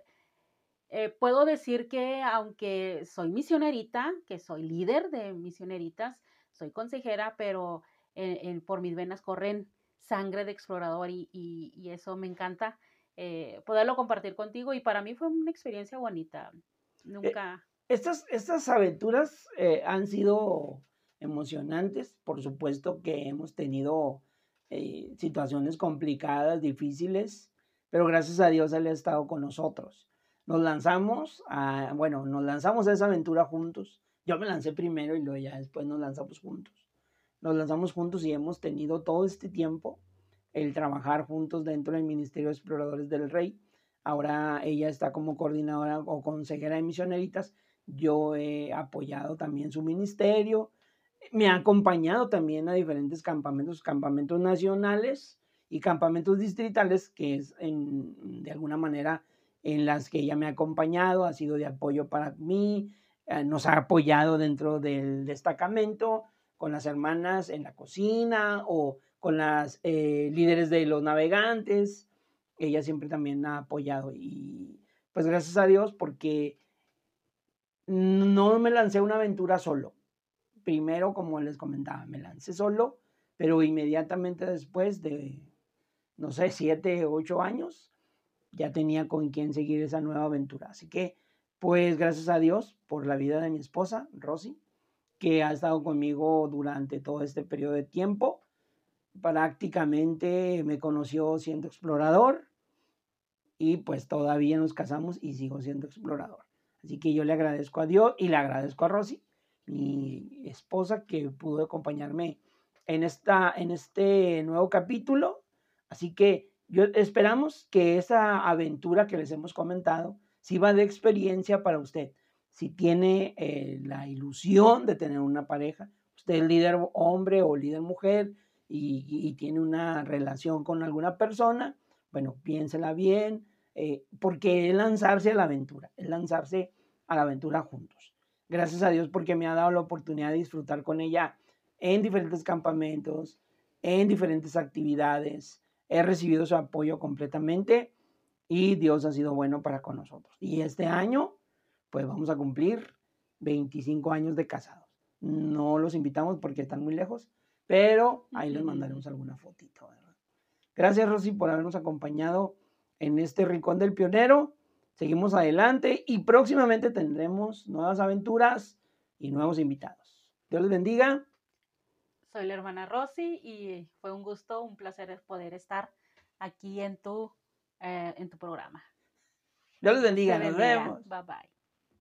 Eh, 0.89 1.09
puedo 1.09 1.45
decir 1.45 1.89
que 1.89 2.23
aunque 2.23 3.05
soy 3.05 3.29
misionerita, 3.29 4.15
que 4.25 4.39
soy 4.39 4.63
líder 4.63 5.11
de 5.11 5.33
misioneritas, 5.33 6.17
soy 6.53 6.71
consejera, 6.71 7.35
pero 7.37 7.83
por 8.67 8.81
mis 8.81 8.97
venas 8.97 9.21
corren 9.23 9.69
sangre 10.09 10.45
de 10.45 10.53
explorador 10.53 11.11
y, 11.11 11.91
eso 11.91 12.17
me 12.17 12.27
encanta 12.27 12.79
eh, 13.17 13.63
poderlo 13.67 13.97
compartir 13.97 14.35
contigo 14.35 14.73
y 14.75 14.81
para 14.81 15.03
mí 15.03 15.15
fue 15.15 15.29
una 15.29 15.51
experiencia 15.51 15.99
bonita. 15.99 16.51
Eh, 16.55 16.61
Nunca... 17.05 17.65
estas, 17.89 18.25
estas 18.31 18.69
aventuras 18.69 19.49
han 19.85 20.07
sido 20.07 20.83
emocionantes, 21.21 22.17
por 22.25 22.43
supuesto 22.43 23.01
que 23.03 23.29
hemos 23.29 23.55
tenido 23.55 24.23
situaciones 25.17 25.77
complicadas, 25.77 26.61
difíciles, 26.61 27.51
pero 27.91 28.07
gracias 28.07 28.41
a 28.41 28.49
Dios 28.49 28.73
Él 28.73 28.87
ha 28.87 28.93
estado 28.93 29.27
con 29.27 29.41
nosotros 29.41 30.09
nos 30.49 30.63
lanzamos 30.63 31.43
a, 31.47 31.93
bueno, 31.95 32.25
nos 32.25 32.43
lanzamos 32.43 32.89
a 32.89 32.93
esa 32.93 33.05
aventura 33.05 33.45
juntos. 33.45 34.01
Yo 34.25 34.39
me 34.39 34.47
lancé 34.47 34.73
primero 34.73 35.15
y 35.15 35.23
luego 35.23 35.37
ya 35.37 35.59
después 35.59 35.87
nos 35.87 36.01
lanzamos 36.01 36.41
juntos. 36.41 36.89
Nos 37.43 37.55
lanzamos 37.55 37.93
juntos 37.93 38.25
y 38.25 38.33
hemos 38.33 38.59
tenido 38.59 39.03
todo 39.03 39.27
este 39.27 39.51
tiempo 39.51 40.01
el 40.55 40.73
trabajar 40.73 41.27
juntos 41.27 41.67
dentro 41.67 41.93
del 41.93 42.05
Ministerio 42.05 42.49
de 42.49 42.55
Exploradores 42.55 43.11
del 43.11 43.29
Rey. 43.29 43.61
Ahora 44.05 44.63
ella 44.65 44.89
está 44.89 45.13
como 45.13 45.37
coordinadora 45.37 45.99
o 45.99 46.23
consejera 46.23 46.77
de 46.77 46.83
misioneritas. 46.83 47.55
Yo 47.89 48.37
he 48.37 48.73
apoyado 48.73 49.37
también 49.37 49.73
su 49.73 49.83
ministerio. 49.83 50.71
Me 51.33 51.49
ha 51.49 51.57
acompañado 51.57 52.29
también 52.29 52.69
a 52.69 52.75
diferentes 52.75 53.23
campamentos, 53.23 53.83
campamentos 53.83 54.39
nacionales 54.39 55.41
y 55.69 55.81
campamentos 55.81 56.39
distritales, 56.39 57.11
que 57.11 57.37
es 57.37 57.55
de 57.59 58.51
alguna 58.51 58.77
manera 58.77 59.25
en 59.63 59.87
las 59.87 60.09
que 60.09 60.21
ella 60.21 60.37
me 60.37 60.47
ha 60.47 60.51
acompañado, 60.51 61.25
ha 61.25 61.33
sido 61.33 61.57
de 61.57 61.67
apoyo 61.67 62.09
para 62.09 62.35
mí, 62.39 62.91
eh, 63.27 63.45
nos 63.45 63.67
ha 63.67 63.73
apoyado 63.75 64.39
dentro 64.39 64.81
del 64.81 65.27
destacamento, 65.27 66.25
con 66.57 66.73
las 66.73 66.87
hermanas 66.87 67.51
en 67.51 67.63
la 67.63 67.75
cocina 67.75 68.65
o 68.67 68.99
con 69.21 69.37
las 69.37 69.81
eh, 69.83 70.31
líderes 70.33 70.71
de 70.71 70.87
los 70.87 71.03
navegantes. 71.03 72.09
Ella 72.57 72.83
siempre 72.83 73.09
también 73.09 73.47
ha 73.47 73.59
apoyado 73.59 74.13
y 74.13 74.81
pues 75.13 75.27
gracias 75.27 75.57
a 75.57 75.67
Dios 75.67 75.93
porque 75.93 76.59
no 77.89 78.59
me 78.59 78.71
lancé 78.71 79.01
una 79.01 79.17
aventura 79.17 79.59
solo. 79.59 79.95
Primero, 80.63 81.15
como 81.15 81.41
les 81.41 81.57
comentaba, 81.57 82.05
me 82.07 82.19
lancé 82.19 82.53
solo, 82.53 82.99
pero 83.37 83.63
inmediatamente 83.63 84.45
después 84.45 85.01
de, 85.01 85.43
no 86.17 86.31
sé, 86.31 86.51
siete, 86.51 87.07
ocho 87.07 87.41
años, 87.41 87.93
ya 88.53 88.73
tenía 88.73 89.09
con 89.09 89.31
quien 89.31 89.55
seguir 89.55 89.83
esa 89.83 90.01
nueva 90.01 90.25
aventura. 90.25 90.69
Así 90.71 90.89
que, 90.89 91.17
pues 91.59 91.97
gracias 91.97 92.29
a 92.29 92.39
Dios 92.39 92.77
por 92.87 93.07
la 93.07 93.17
vida 93.17 93.41
de 93.41 93.51
mi 93.51 93.59
esposa, 93.59 94.09
Rosy, 94.13 94.61
que 95.19 95.43
ha 95.43 95.53
estado 95.53 95.83
conmigo 95.83 96.47
durante 96.49 97.01
todo 97.01 97.23
este 97.23 97.43
periodo 97.43 97.73
de 97.73 97.85
tiempo. 97.85 98.45
Prácticamente 99.21 100.63
me 100.65 100.79
conoció 100.79 101.39
siendo 101.39 101.67
explorador 101.69 102.49
y 103.57 103.79
pues 103.79 104.07
todavía 104.07 104.59
nos 104.59 104.75
casamos 104.75 105.19
y 105.21 105.35
sigo 105.35 105.61
siendo 105.61 105.87
explorador. 105.87 106.48
Así 106.83 106.99
que 106.99 107.13
yo 107.13 107.25
le 107.25 107.33
agradezco 107.33 107.81
a 107.81 107.87
Dios 107.87 108.15
y 108.19 108.29
le 108.29 108.37
agradezco 108.37 108.85
a 108.85 108.89
Rosy, 108.89 109.23
mi 109.67 110.43
esposa, 110.45 111.05
que 111.05 111.31
pudo 111.31 111.65
acompañarme 111.65 112.41
en, 112.87 113.03
esta, 113.03 113.53
en 113.57 113.71
este 113.71 114.43
nuevo 114.45 114.69
capítulo. 114.69 115.45
Así 115.89 116.15
que 116.15 116.51
yo, 116.69 116.85
esperamos 116.95 117.67
que 117.71 117.97
esa 117.97 118.49
aventura 118.49 119.07
que 119.07 119.17
les 119.17 119.31
hemos 119.31 119.55
comentado 119.55 120.19
sirva 120.41 120.73
de 120.73 120.83
experiencia 120.83 121.63
para 121.63 121.79
usted. 121.79 122.13
Si 122.51 122.71
tiene 122.71 123.35
eh, 123.37 123.81
la 123.83 124.07
ilusión 124.09 124.87
de 124.87 124.95
tener 124.95 125.21
una 125.21 125.47
pareja, 125.47 125.91
usted 126.17 126.35
es 126.35 126.43
líder 126.43 126.79
hombre 126.95 127.43
o 127.43 127.57
líder 127.57 127.81
mujer 127.81 128.33
y, 128.69 129.35
tiene 129.35 129.61
una 129.61 130.05
relación 130.05 130.65
con 130.65 130.83
alguna 130.83 131.17
persona, 131.17 131.77
bueno, 132.13 132.37
piénsela 132.43 132.93
bien, 132.93 133.47
eh, 133.81 134.03
porque 134.19 134.69
es 134.69 134.75
lanzarse 134.75 135.31
a 135.31 135.35
la 135.35 135.45
aventura, 135.45 135.93
es 135.97 136.09
lanzarse 136.09 136.73
a 137.07 137.15
la 137.15 137.23
aventura 137.23 137.63
juntos. 137.63 138.13
Gracias 138.49 138.83
a 138.83 138.91
Dios 138.91 139.09
porque 139.09 139.37
me 139.37 139.47
ha 139.47 139.55
dado 139.55 139.71
la 139.71 139.79
oportunidad 139.79 140.33
de 140.33 140.39
disfrutar 140.39 140.83
con 140.83 141.01
ella 141.01 141.39
en 141.79 142.03
diferentes 142.03 142.43
campamentos, 142.43 143.39
en 143.83 144.09
diferentes 144.09 144.57
actividades, 144.57 145.63
he 145.89 146.03
recibido 146.03 146.45
su 146.45 146.57
apoyo 146.57 146.99
completamente 146.99 147.93
y 148.49 148.75
Dios 148.75 149.05
ha 149.05 149.13
sido 149.13 149.33
bueno 149.33 149.63
para 149.63 149.81
con 149.81 149.95
nosotros. 149.95 150.37
Y 150.41 150.63
este 150.63 150.87
año, 150.87 151.37
pues 151.91 152.05
vamos 152.05 152.31
a 152.31 152.37
cumplir 152.37 152.95
25 153.39 154.11
años 154.11 154.35
de 154.35 154.49
casados. 154.49 154.89
No 155.21 155.79
los 155.79 155.95
invitamos 155.95 156.39
porque 156.41 156.63
están 156.63 156.83
muy 156.83 156.97
lejos, 156.97 157.29
pero 157.69 158.27
ahí 158.33 158.51
les 158.51 158.65
mandaremos 158.65 159.07
alguna 159.07 159.37
fotito. 159.37 159.89
Gracias, 160.75 161.09
Rosy, 161.09 161.31
por 161.31 161.51
habernos 161.51 161.77
acompañado 161.77 162.57
en 162.99 163.19
este 163.19 163.45
Rincón 163.45 163.79
del 163.79 163.95
Pionero. 163.95 164.55
Seguimos 164.95 165.35
adelante 165.35 166.05
y 166.07 166.19
próximamente 166.19 166.91
tendremos 166.91 167.69
nuevas 167.69 168.01
aventuras 168.01 168.79
y 169.19 169.31
nuevos 169.31 169.59
invitados. 169.59 170.25
Dios 170.51 170.63
les 170.63 170.71
bendiga. 170.71 171.25
Soy 172.33 172.47
la 172.47 172.55
hermana 172.55 172.87
Rosy 172.87 173.41
y 173.43 173.89
fue 174.01 174.13
un 174.13 174.23
gusto, 174.23 174.63
un 174.63 174.77
placer 174.77 175.23
poder 175.27 175.55
estar 175.55 175.91
aquí 176.39 176.81
en 176.81 176.97
tu, 176.97 177.33
eh, 177.81 178.15
en 178.17 178.29
tu 178.29 178.39
programa. 178.39 178.83
Dios 179.81 179.95
les 179.95 180.03
bendiga, 180.03 180.39
nos 180.39 180.57
vemos. 180.57 181.05
Bye 181.07 181.23
bye. 181.23 181.58